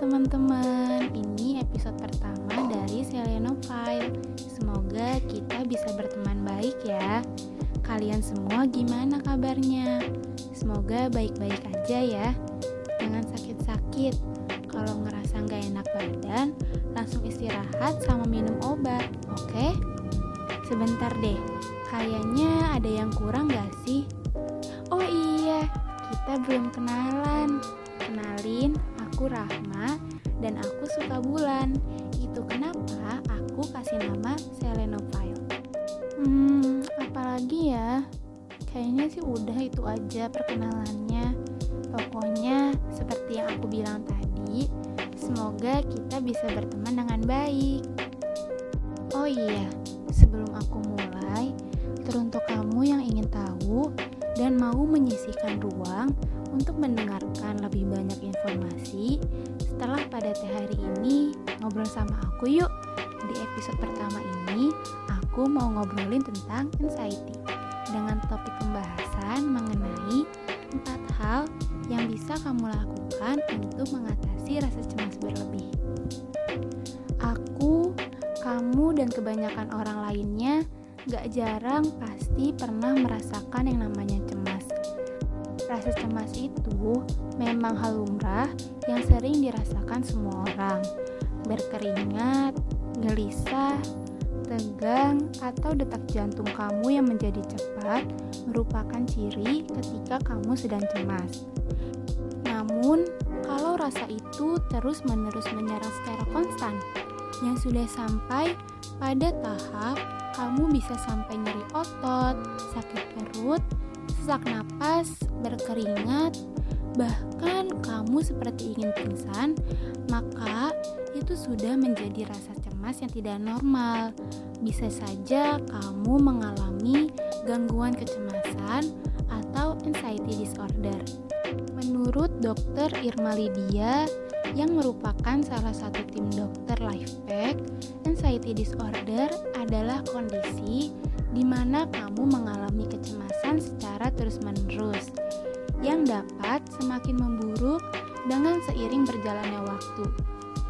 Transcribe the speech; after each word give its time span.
teman-teman, 0.00 1.12
ini 1.12 1.60
episode 1.60 1.92
pertama 2.00 2.72
dari 2.72 3.04
Seleno 3.04 3.52
File. 3.68 4.16
Semoga 4.40 5.20
kita 5.28 5.60
bisa 5.68 5.92
berteman 5.92 6.40
baik 6.40 6.72
ya. 6.88 7.20
Kalian 7.84 8.24
semua 8.24 8.64
gimana 8.64 9.20
kabarnya? 9.20 10.00
Semoga 10.56 11.12
baik-baik 11.12 11.60
aja 11.68 12.00
ya. 12.00 12.28
Jangan 12.96 13.28
sakit-sakit. 13.28 14.16
Kalau 14.72 15.04
ngerasa 15.04 15.44
nggak 15.44 15.68
enak 15.68 15.86
badan, 15.92 16.56
langsung 16.96 17.20
istirahat 17.28 18.00
sama 18.08 18.24
minum 18.24 18.56
obat, 18.64 19.04
oke? 19.28 19.76
Sebentar 20.64 21.12
deh, 21.20 21.36
kayaknya 21.92 22.72
ada 22.72 22.88
yang 22.88 23.12
kurang 23.12 23.52
gak 23.52 23.68
sih? 23.84 24.08
Oh 24.88 25.04
iya, 25.04 25.68
kita 26.08 26.40
belum 26.48 26.72
kenalan. 26.72 27.60
Kenalin, 28.00 28.80
aku 29.20 29.36
Rahma 29.36 30.00
dan 30.40 30.56
aku 30.64 30.88
suka 30.96 31.20
bulan. 31.20 31.76
Itu 32.16 32.40
kenapa 32.48 33.20
aku 33.28 33.68
kasih 33.68 34.00
nama 34.00 34.32
Selenophile. 34.56 35.36
Hmm, 36.16 36.80
apalagi 36.96 37.76
ya? 37.76 38.00
Kayaknya 38.72 39.12
sih 39.12 39.20
udah 39.20 39.60
itu 39.60 39.84
aja 39.84 40.24
perkenalannya. 40.32 41.36
Pokoknya 41.92 42.72
seperti 42.88 43.44
yang 43.44 43.52
aku 43.60 43.68
bilang 43.68 44.00
tadi, 44.08 44.72
semoga 45.12 45.84
kita 45.84 46.16
bisa 46.24 46.48
berteman 46.56 47.04
dengan 47.04 47.20
baik. 47.20 47.84
Oh 49.12 49.28
iya, 49.28 49.68
sebelum 50.16 50.48
aku 50.56 50.80
mulai, 50.96 51.52
teruntuk 52.08 52.40
kamu 52.48 52.88
yang 52.88 53.04
ingin 53.04 53.28
tahu 53.28 53.92
dan 54.38 54.58
mau 54.58 54.82
menyisihkan 54.86 55.58
ruang 55.62 56.14
untuk 56.50 56.74
mendengarkan 56.78 57.62
lebih 57.62 57.86
banyak 57.86 58.18
informasi, 58.20 59.22
setelah 59.62 60.02
pada 60.10 60.34
teh 60.34 60.50
hari 60.50 60.76
ini 60.76 61.32
ngobrol 61.62 61.86
sama 61.86 62.14
aku 62.26 62.60
yuk. 62.60 62.70
Di 63.30 63.34
episode 63.38 63.78
pertama 63.78 64.18
ini, 64.18 64.74
aku 65.06 65.46
mau 65.46 65.70
ngobrolin 65.70 66.24
tentang 66.24 66.66
anxiety 66.82 67.38
dengan 67.90 68.18
topik 68.26 68.54
pembahasan 68.58 69.50
mengenai 69.50 70.26
empat 70.70 71.02
hal 71.18 71.42
yang 71.90 72.06
bisa 72.06 72.38
kamu 72.42 72.70
lakukan 72.70 73.36
untuk 73.54 73.88
mengatasi 73.94 74.62
rasa 74.62 74.80
cemas 74.90 75.14
berlebih. 75.18 75.70
Aku, 77.20 77.92
kamu, 78.40 78.96
dan 78.96 79.08
kebanyakan 79.10 79.68
orang 79.74 79.98
lainnya 80.10 80.64
gak 81.08 81.32
jarang 81.32 81.88
pasti 81.96 82.52
pernah 82.52 82.92
merasakan 82.92 83.70
yang 83.70 83.88
namanya 83.88 84.20
cemas 84.28 84.68
Rasa 85.70 85.94
cemas 86.02 86.34
itu 86.34 86.98
memang 87.38 87.78
hal 87.78 88.02
lumrah 88.02 88.50
yang 88.90 89.06
sering 89.06 89.38
dirasakan 89.38 90.02
semua 90.02 90.42
orang. 90.50 90.82
Berkeringat, 91.46 92.58
gelisah, 92.98 93.78
tegang, 94.50 95.30
atau 95.38 95.70
detak 95.70 96.02
jantung 96.10 96.50
kamu 96.58 96.98
yang 96.98 97.06
menjadi 97.06 97.38
cepat 97.54 98.02
merupakan 98.50 98.98
ciri 99.06 99.62
ketika 99.62 100.18
kamu 100.26 100.58
sedang 100.58 100.82
cemas. 100.90 101.46
Namun, 102.42 103.06
kalau 103.46 103.78
rasa 103.78 104.10
itu 104.10 104.58
terus-menerus 104.74 105.46
menyerang 105.54 105.94
secara 106.02 106.26
konstan, 106.34 106.74
yang 107.46 107.54
sudah 107.54 107.86
sampai 107.86 108.58
pada 108.98 109.30
tahap 109.38 110.19
kamu 110.34 110.70
bisa 110.70 110.94
sampai 111.06 111.38
nyeri 111.40 111.64
otot, 111.74 112.36
sakit 112.74 113.02
perut, 113.16 113.62
sesak 114.20 114.42
napas, 114.46 115.10
berkeringat, 115.42 116.38
bahkan 116.94 117.70
kamu 117.82 118.22
seperti 118.22 118.74
ingin 118.76 118.90
pingsan, 118.94 119.58
maka 120.10 120.74
itu 121.14 121.34
sudah 121.34 121.74
menjadi 121.74 122.26
rasa 122.30 122.52
cemas 122.62 123.02
yang 123.02 123.12
tidak 123.12 123.38
normal. 123.42 124.14
Bisa 124.62 124.86
saja 124.90 125.58
kamu 125.58 126.14
mengalami 126.20 127.10
gangguan 127.46 127.94
kecemasan 127.96 128.94
atau 129.30 129.78
anxiety 129.86 130.46
disorder. 130.46 131.00
Menurut 131.74 132.30
dokter 132.38 132.90
Irma 133.02 133.34
Lydia 133.34 134.06
yang 134.54 134.74
merupakan 134.74 135.38
salah 135.46 135.74
satu 135.74 136.02
tim 136.10 136.26
dokter 136.34 136.78
Lifepack, 136.82 137.54
anxiety 138.06 138.50
disorder 138.50 139.30
adalah 139.54 140.02
kondisi 140.10 140.90
di 141.30 141.46
mana 141.46 141.86
kamu 141.86 142.26
mengalami 142.26 142.90
kecemasan 142.90 143.62
secara 143.62 144.10
terus-menerus 144.18 145.14
yang 145.80 146.02
dapat 146.02 146.60
semakin 146.76 147.16
memburuk 147.16 147.80
dengan 148.26 148.58
seiring 148.66 149.06
berjalannya 149.06 149.62
waktu. 149.64 150.04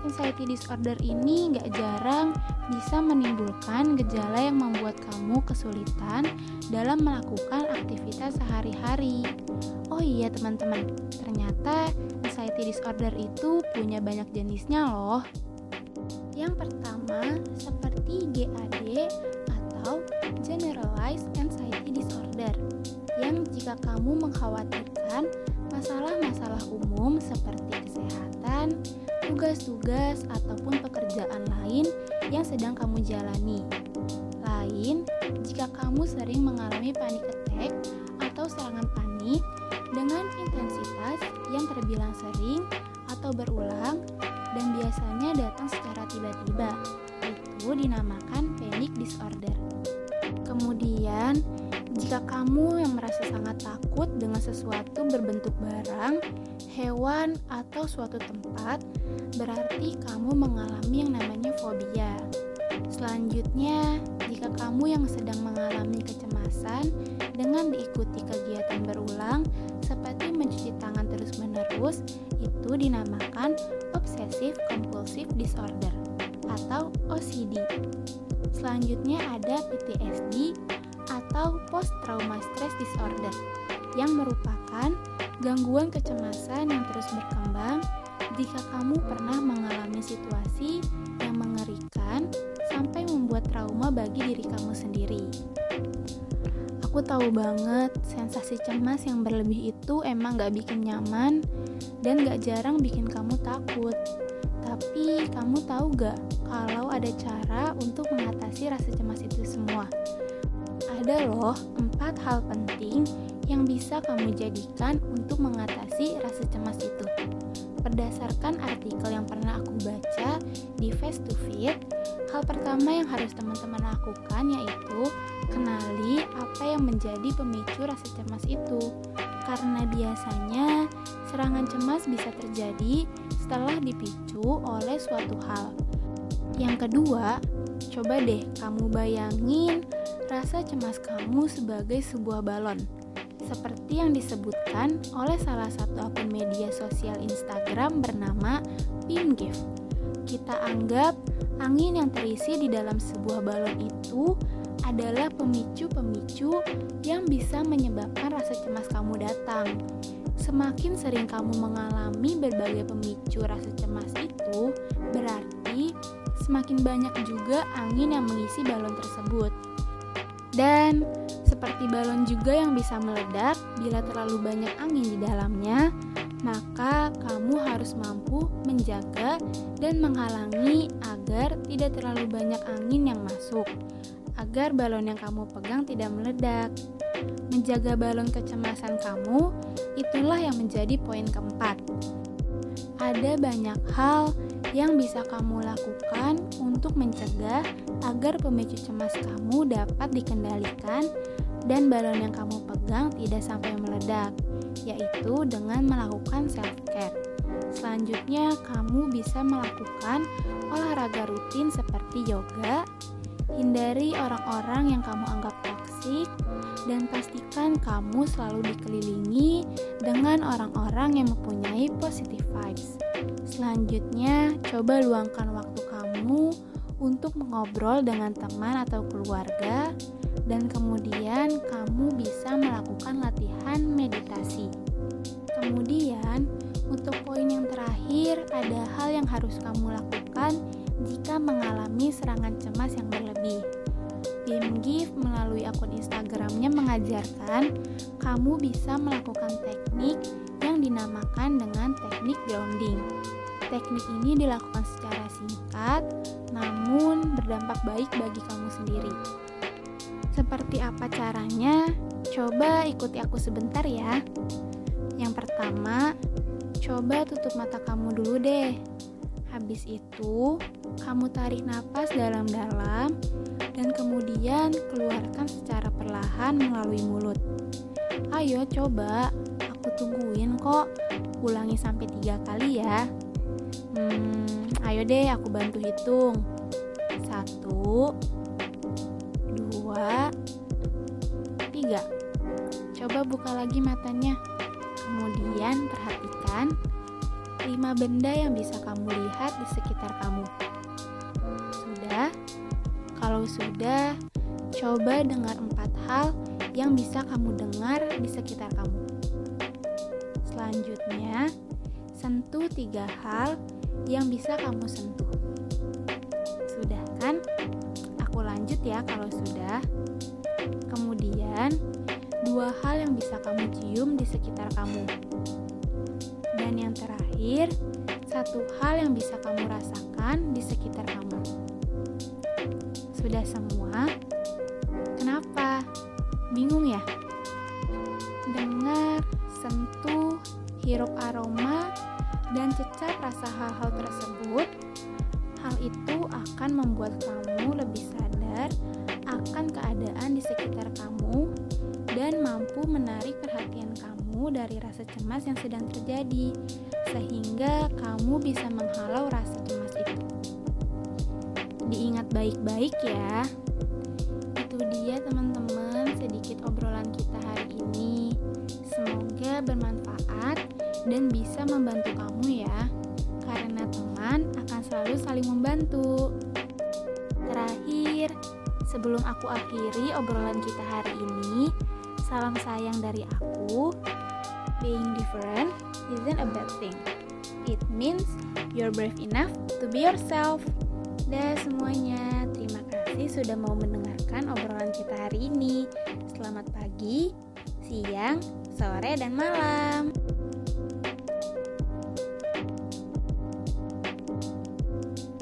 Anxiety 0.00 0.48
disorder 0.48 0.96
ini 1.04 1.52
gak 1.60 1.76
jarang 1.76 2.32
bisa 2.72 3.04
menimbulkan 3.04 4.00
gejala 4.00 4.48
yang 4.48 4.56
membuat 4.56 4.96
kamu 5.12 5.44
kesulitan 5.44 6.24
dalam 6.72 7.04
melakukan 7.04 7.68
aktivitas 7.68 8.40
sehari-hari. 8.40 9.20
Oh 9.92 10.00
iya 10.00 10.32
teman-teman, 10.32 10.88
ternyata 11.12 11.92
anxiety 12.60 12.76
disorder 12.76 13.12
itu 13.16 13.64
punya 13.72 14.04
banyak 14.04 14.28
jenisnya 14.36 14.84
loh. 14.84 15.24
Yang 16.36 16.60
pertama, 16.60 17.40
seperti 17.56 18.28
GAD 18.36 19.08
atau 19.48 20.04
Generalized 20.44 21.32
Anxiety 21.40 22.04
Disorder 22.04 22.52
yang 23.16 23.48
jika 23.56 23.80
kamu 23.80 24.28
mengkhawatirkan 24.28 25.32
masalah-masalah 25.72 26.60
umum 26.68 27.16
seperti 27.16 27.80
kesehatan, 27.80 28.76
tugas-tugas 29.24 30.28
ataupun 30.28 30.84
pekerjaan 30.84 31.48
lain 31.64 31.88
yang 32.28 32.44
sedang 32.44 32.76
kamu 32.76 33.00
jalani. 33.00 33.64
Lain, 34.44 35.08
jika 35.48 35.64
kamu 35.80 36.04
sering 36.04 36.44
mengalami 36.44 36.92
panic 36.92 37.24
attack 37.24 37.72
atau 43.30 43.46
berulang 43.46 44.02
dan 44.58 44.66
biasanya 44.74 45.30
datang 45.38 45.70
secara 45.70 46.02
tiba-tiba. 46.10 46.74
Itu 47.22 47.78
dinamakan 47.78 48.58
panic 48.58 48.90
disorder. 48.98 49.54
Kemudian, 50.42 51.38
jika 51.94 52.18
kamu 52.26 52.82
yang 52.82 52.98
merasa 52.98 53.22
sangat 53.30 53.62
takut 53.62 54.10
dengan 54.18 54.42
sesuatu 54.42 55.06
berbentuk 55.06 55.54
barang, 55.62 56.18
hewan, 56.74 57.38
atau 57.54 57.86
suatu 57.86 58.18
tempat, 58.18 58.82
berarti 59.38 59.94
kamu 60.10 60.34
mengalami 60.34 61.06
yang 61.06 61.14
namanya 61.14 61.54
fobia. 61.62 62.18
Selanjutnya, 62.90 64.02
jika 64.26 64.50
kamu 64.58 64.98
yang 64.98 65.06
sedang 65.06 65.38
mengalami 65.46 66.02
kecemasan 66.02 66.90
dengan 67.38 67.70
diikuti 67.70 68.26
kegiatan 68.26 68.82
berulang 68.82 69.46
seperti 69.86 70.34
mencuci 70.34 70.74
tangan 70.82 71.06
terus-menerus, 71.06 72.02
itu 72.40 72.70
dinamakan 72.74 73.54
obsessive 73.92 74.56
compulsive 74.68 75.30
disorder 75.36 75.92
atau 76.50 76.90
OCD. 77.12 77.60
Selanjutnya 78.50 79.22
ada 79.38 79.62
PTSD 79.70 80.58
atau 81.08 81.60
Post 81.70 81.94
Trauma 82.04 82.36
Stress 82.42 82.74
Disorder 82.76 83.32
yang 83.98 84.18
merupakan 84.18 84.92
gangguan 85.40 85.88
kecemasan 85.88 86.68
yang 86.68 86.84
terus 86.92 87.08
berkembang 87.10 87.80
jika 88.38 88.60
kamu 88.70 88.96
pernah 89.04 89.38
mengalami 89.40 90.00
situasi 90.00 90.84
yang 91.18 91.34
mengerikan 91.36 92.28
sampai 92.70 93.04
membuat 93.08 93.44
trauma 93.50 93.90
bagi 93.90 94.22
diri 94.22 94.44
kamu 94.46 94.72
sendiri. 94.72 95.22
Aku 96.90 97.06
tahu 97.06 97.30
banget 97.30 97.94
sensasi 98.02 98.58
cemas 98.66 99.06
yang 99.06 99.22
berlebih 99.22 99.70
itu 99.70 100.02
emang 100.02 100.34
gak 100.34 100.58
bikin 100.58 100.82
nyaman 100.82 101.38
dan 102.02 102.26
gak 102.26 102.42
jarang 102.42 102.82
bikin 102.82 103.06
kamu 103.06 103.38
takut. 103.46 103.94
Tapi 104.66 105.22
kamu 105.30 105.62
tahu 105.70 105.94
gak 105.94 106.18
kalau 106.50 106.90
ada 106.90 107.06
cara 107.14 107.78
untuk 107.78 108.10
mengatasi 108.10 108.74
rasa 108.74 108.90
cemas 108.90 109.22
itu 109.22 109.46
semua? 109.46 109.86
Ada 110.98 111.30
loh 111.30 111.54
empat 111.78 112.18
hal 112.26 112.42
penting 112.50 113.06
yang 113.46 113.62
bisa 113.62 114.02
kamu 114.02 114.34
jadikan 114.34 114.98
untuk 115.14 115.38
mengatasi 115.38 116.18
rasa 116.18 116.42
cemas 116.50 116.74
itu. 116.82 117.06
Berdasarkan 117.86 118.58
artikel 118.66 119.14
yang 119.14 119.30
pernah 119.30 119.62
aku 119.62 119.78
baca 119.86 120.42
di 120.74 120.90
Face 120.90 121.22
to 121.22 121.38
Fit, 121.46 121.78
hal 122.34 122.42
pertama 122.42 122.98
yang 122.98 123.06
harus 123.06 123.30
teman-teman 123.30 123.78
lakukan 123.78 124.44
yaitu 124.58 125.06
yang 126.80 126.96
menjadi 126.96 127.28
pemicu 127.36 127.84
rasa 127.84 128.08
cemas 128.16 128.40
itu. 128.48 128.80
Karena 129.44 129.84
biasanya 129.84 130.88
serangan 131.28 131.68
cemas 131.68 132.08
bisa 132.08 132.32
terjadi 132.40 133.04
setelah 133.36 133.76
dipicu 133.76 134.64
oleh 134.64 134.96
suatu 134.96 135.36
hal. 135.44 135.76
Yang 136.56 136.88
kedua, 136.88 137.36
coba 137.92 138.16
deh 138.24 138.48
kamu 138.56 138.88
bayangin 138.88 139.84
rasa 140.32 140.64
cemas 140.64 140.96
kamu 141.04 141.44
sebagai 141.52 142.00
sebuah 142.00 142.40
balon. 142.40 142.80
seperti 143.40 143.98
yang 143.98 144.14
disebutkan 144.14 145.00
oleh 145.16 145.34
salah 145.42 145.66
satu 145.66 146.06
akun 146.06 146.30
media 146.30 146.70
sosial 146.70 147.18
Instagram 147.18 147.98
bernama 147.98 148.62
PimGif. 149.10 149.56
Kita 150.22 150.60
anggap 150.62 151.18
angin 151.58 151.98
yang 151.98 152.14
terisi 152.14 152.54
di 152.60 152.70
dalam 152.70 153.02
sebuah 153.02 153.42
balon 153.42 153.90
itu 153.90 154.38
adalah 154.86 155.28
pemicu-pemicu 155.34 156.62
yang 157.04 157.26
bisa 157.26 157.64
menyebabkan 157.64 158.32
rasa 158.32 158.56
cemas 158.64 158.86
kamu 158.90 159.20
datang. 159.20 159.80
Semakin 160.40 160.96
sering 160.96 161.28
kamu 161.28 161.52
mengalami 161.60 162.36
berbagai 162.40 162.88
pemicu 162.88 163.44
rasa 163.44 163.70
cemas 163.76 164.08
itu, 164.16 164.72
berarti 165.12 165.92
semakin 166.42 166.80
banyak 166.80 167.14
juga 167.28 167.62
angin 167.76 168.16
yang 168.16 168.24
mengisi 168.24 168.64
balon 168.64 168.96
tersebut. 168.96 169.52
Dan 170.56 171.06
seperti 171.46 171.86
balon 171.86 172.26
juga 172.26 172.56
yang 172.56 172.74
bisa 172.74 172.98
meledak 172.98 173.54
bila 173.78 174.02
terlalu 174.02 174.36
banyak 174.42 174.72
angin 174.80 175.06
di 175.06 175.18
dalamnya, 175.20 175.94
maka 176.40 177.12
kamu 177.20 177.60
harus 177.60 177.92
mampu 177.94 178.48
menjaga 178.64 179.36
dan 179.76 180.00
menghalangi 180.00 180.88
agar 181.04 181.52
tidak 181.68 181.94
terlalu 181.94 182.24
banyak 182.26 182.62
angin 182.80 183.12
yang 183.12 183.20
masuk, 183.28 183.68
agar 184.40 184.72
balon 184.72 185.12
yang 185.12 185.20
kamu 185.20 185.44
pegang 185.52 185.84
tidak 185.84 186.08
meledak. 186.16 186.72
Menjaga 187.52 187.92
balon 187.92 188.32
kecemasan 188.32 188.96
kamu, 189.04 189.52
itulah 190.00 190.40
yang 190.40 190.56
menjadi 190.56 190.96
poin 190.96 191.28
keempat. 191.28 191.76
Ada 192.96 193.36
banyak 193.36 193.80
hal 193.92 194.32
yang 194.72 194.96
bisa 194.96 195.20
kamu 195.28 195.60
lakukan 195.66 196.40
untuk 196.56 196.96
mencegah 196.96 197.60
agar 198.06 198.40
pemicu 198.40 198.80
cemas 198.80 199.12
kamu 199.18 199.68
dapat 199.68 200.08
dikendalikan 200.14 201.04
dan 201.68 201.92
balon 201.92 202.24
yang 202.24 202.32
kamu 202.32 202.64
pegang 202.64 203.12
tidak 203.20 203.42
sampai 203.44 203.76
meledak, 203.76 204.32
yaitu 204.86 205.44
dengan 205.44 205.84
melakukan 205.84 206.48
self-care. 206.48 207.12
Selanjutnya, 207.70 208.56
kamu 208.66 209.12
bisa 209.12 209.44
melakukan 209.44 210.24
olahraga 210.70 211.28
rutin 211.28 211.68
seperti 211.70 212.24
yoga, 212.30 212.86
hindari 213.58 214.14
orang-orang 214.14 214.98
yang 214.98 215.02
kamu 215.02 215.24
anggap 215.26 215.54
toksik, 215.64 216.28
dan 216.88 217.06
pastikan 217.10 217.76
kamu 217.80 218.24
selalu 218.24 218.72
dikelilingi 218.72 219.66
dengan 220.00 220.42
orang-orang 220.44 221.22
yang 221.22 221.28
mempunyai 221.32 221.92
positive 222.00 222.44
vibes. 222.54 222.96
Selanjutnya, 223.44 224.56
coba 224.70 225.02
luangkan 225.04 225.52
waktu 225.52 225.80
kamu 225.90 226.54
untuk 227.00 227.32
mengobrol 227.36 228.04
dengan 228.04 228.32
teman 228.32 228.84
atau 228.84 229.04
keluarga, 229.08 229.92
dan 230.48 230.68
kemudian 230.68 231.60
kamu 231.68 232.12
bisa 232.16 232.56
melakukan 232.56 233.20
latihan 233.20 233.80
meditasi. 233.82 234.68
Kemudian, 235.60 236.48
untuk 236.88 237.14
poin 237.22 237.46
yang 237.46 237.68
terakhir, 237.68 238.44
ada 238.50 238.82
hal 238.98 239.08
yang 239.14 239.28
harus 239.28 239.60
kamu 239.62 239.94
lakukan 239.94 240.58
jika 241.06 241.40
mengalami 241.40 242.12
serangan 242.12 242.56
cemas 242.60 242.92
yang 242.96 243.08
berlebih. 243.08 243.64
Tim 244.44 244.82
Gift 244.82 245.14
melalui 245.16 245.64
akun 245.68 245.94
Instagramnya 245.94 246.68
mengajarkan 246.72 247.76
kamu 248.18 248.52
bisa 248.58 248.98
melakukan 248.98 249.52
teknik 249.62 250.18
yang 250.64 250.82
dinamakan 250.82 251.60
dengan 251.60 251.94
teknik 251.96 252.36
grounding. 252.48 252.98
Teknik 253.70 254.04
ini 254.20 254.44
dilakukan 254.44 254.82
secara 254.82 255.26
singkat, 255.30 256.02
namun 256.50 257.38
berdampak 257.38 257.78
baik 257.86 258.10
bagi 258.18 258.42
kamu 258.50 258.68
sendiri. 258.74 259.14
Seperti 260.34 260.82
apa 260.82 261.06
caranya? 261.06 261.86
Coba 262.34 262.82
ikuti 262.88 263.22
aku 263.22 263.38
sebentar 263.38 263.86
ya. 263.86 264.18
Yang 265.14 265.32
pertama, 265.44 266.16
coba 266.82 267.22
tutup 267.28 267.54
mata 267.54 267.78
kamu 267.78 268.18
dulu 268.18 268.36
deh. 268.42 268.74
Habis 269.50 269.82
itu, 269.86 270.56
kamu 271.02 271.26
tarik 271.34 271.66
nafas 271.66 272.14
dalam-dalam 272.14 273.10
dan 273.74 273.88
kemudian 273.94 274.70
keluarkan 274.94 275.46
secara 275.50 275.90
perlahan 275.90 276.54
melalui 276.58 277.02
mulut. 277.02 277.38
Ayo 278.30 278.62
coba, 278.70 279.34
aku 279.58 279.88
tungguin 279.98 280.54
kok. 280.62 280.86
Ulangi 281.42 281.74
sampai 281.74 282.06
tiga 282.20 282.38
kali 282.46 282.78
ya. 282.78 283.08
Hmm, 283.96 284.70
ayo 284.86 285.02
deh 285.02 285.26
aku 285.32 285.50
bantu 285.50 285.82
hitung. 285.82 286.36
Satu, 287.26 288.14
dua, 289.50 290.30
tiga. 291.74 292.00
Coba 292.94 293.26
buka 293.26 293.50
lagi 293.56 293.82
matanya. 293.82 294.36
Kemudian 295.00 295.90
perhatikan 295.90 296.70
lima 297.70 297.94
benda 297.94 298.34
yang 298.34 298.50
bisa 298.50 298.74
kamu 298.82 299.06
lihat 299.06 299.54
di 299.62 299.66
sekitar 299.70 300.10
kamu. 300.18 300.42
Sudah? 301.70 302.28
Kalau 303.22 303.46
sudah, 303.46 304.18
coba 304.74 305.22
dengar 305.22 305.54
empat 305.54 305.90
hal 306.10 306.34
yang 306.74 306.98
bisa 306.98 307.22
kamu 307.22 307.54
dengar 307.54 308.02
di 308.18 308.26
sekitar 308.26 308.74
kamu. 308.74 308.98
Selanjutnya, 310.50 311.46
sentuh 312.18 312.66
tiga 312.66 313.06
hal 313.22 313.54
yang 314.10 314.26
bisa 314.26 314.58
kamu 314.58 314.90
sentuh. 314.90 315.30
Sudah 316.74 317.02
kan? 317.22 317.38
Aku 318.26 318.42
lanjut 318.42 318.82
ya 318.82 318.98
kalau 319.06 319.30
sudah. 319.30 319.78
Kemudian, 320.90 321.70
dua 322.42 322.74
hal 322.82 323.06
yang 323.06 323.14
bisa 323.14 323.38
kamu 323.46 323.70
cium 323.78 324.18
di 324.18 324.26
sekitar 324.26 324.66
kamu. 324.74 325.06
Dan 326.70 326.86
yang 326.86 326.94
terakhir, 326.94 327.66
satu 328.30 328.62
hal 328.78 329.02
yang 329.02 329.10
bisa 329.10 329.34
kamu 329.42 329.66
rasakan 329.66 330.54
di 330.54 330.62
sekitar 330.62 331.02
kamu. 331.02 331.42
Sudah 333.10 333.42
semua? 333.42 334.06
Kenapa? 335.18 335.82
Bingung 336.54 336.86
ya? 336.86 337.02
Dengar, 338.54 339.18
sentuh, 339.50 340.38
hirup 340.86 341.10
aroma, 341.26 341.90
dan 342.54 342.70
cecap 342.78 343.18
rasa 343.18 343.50
hal-hal 343.50 343.90
tersebut. 344.06 344.70
Hal 345.66 345.74
itu 345.82 346.22
akan 346.22 346.70
membuat 346.70 347.18
kamu 347.18 347.82
lebih 347.82 348.14
sadar 348.14 348.70
akan 349.26 349.66
keadaan 349.74 350.38
di 350.38 350.42
sekitar 350.46 350.86
kamu 350.94 351.50
dan 352.14 352.42
mampu 352.42 352.82
menarik 352.90 353.38
perhatian 353.38 353.94
kamu 353.94 354.50
dari 354.50 354.82
rasa 354.82 355.06
cemas 355.14 355.46
yang 355.46 355.58
sedang 355.62 355.84
terjadi, 355.90 356.50
sehingga 357.14 357.86
kamu 358.02 358.42
bisa 358.42 358.66
menghalau 358.70 359.30
rasa 359.30 359.56
cemas 359.66 359.94
itu. 359.94 360.16
Diingat 361.90 362.26
baik-baik 362.34 362.94
ya. 363.02 363.46
Itu 364.58 364.78
dia 364.90 365.18
teman-teman 365.22 366.14
sedikit 366.18 366.62
obrolan 366.66 367.06
kita 367.14 367.38
hari 367.50 367.66
ini. 367.78 368.34
Semoga 368.86 369.62
bermanfaat 369.62 370.58
dan 371.06 371.30
bisa 371.30 371.66
membantu 371.66 372.10
kamu 372.14 372.66
ya. 372.66 372.78
Karena 373.46 373.82
teman 373.90 374.46
akan 374.66 374.80
selalu 374.86 375.14
saling 375.18 375.46
membantu. 375.50 376.34
Terakhir, 377.50 378.30
sebelum 378.86 379.22
aku 379.26 379.50
akhiri 379.50 380.14
obrolan 380.14 380.62
kita 380.62 380.84
hari 380.86 381.14
ini, 381.18 381.74
Salam 382.30 382.54
sayang 382.62 383.02
dari 383.02 383.26
aku. 383.26 383.90
Being 384.78 385.18
different 385.18 385.74
isn't 386.14 386.38
a 386.38 386.46
bad 386.46 386.70
thing. 386.78 386.94
It 387.66 387.82
means 387.90 388.22
you're 388.70 388.94
brave 388.94 389.18
enough 389.18 389.50
to 389.82 389.90
be 389.90 390.06
yourself. 390.06 390.62
Dah 391.26 391.58
semuanya, 391.58 392.46
terima 392.54 392.86
kasih 392.86 393.42
sudah 393.42 393.58
mau 393.58 393.74
mendengarkan 393.74 394.46
obrolan 394.46 394.94
kita 394.94 395.26
hari 395.26 395.50
ini. 395.50 395.90
Selamat 396.38 396.70
pagi, 396.70 397.34
siang, 397.82 398.38
sore, 398.78 399.18
dan 399.18 399.34
malam. 399.34 400.14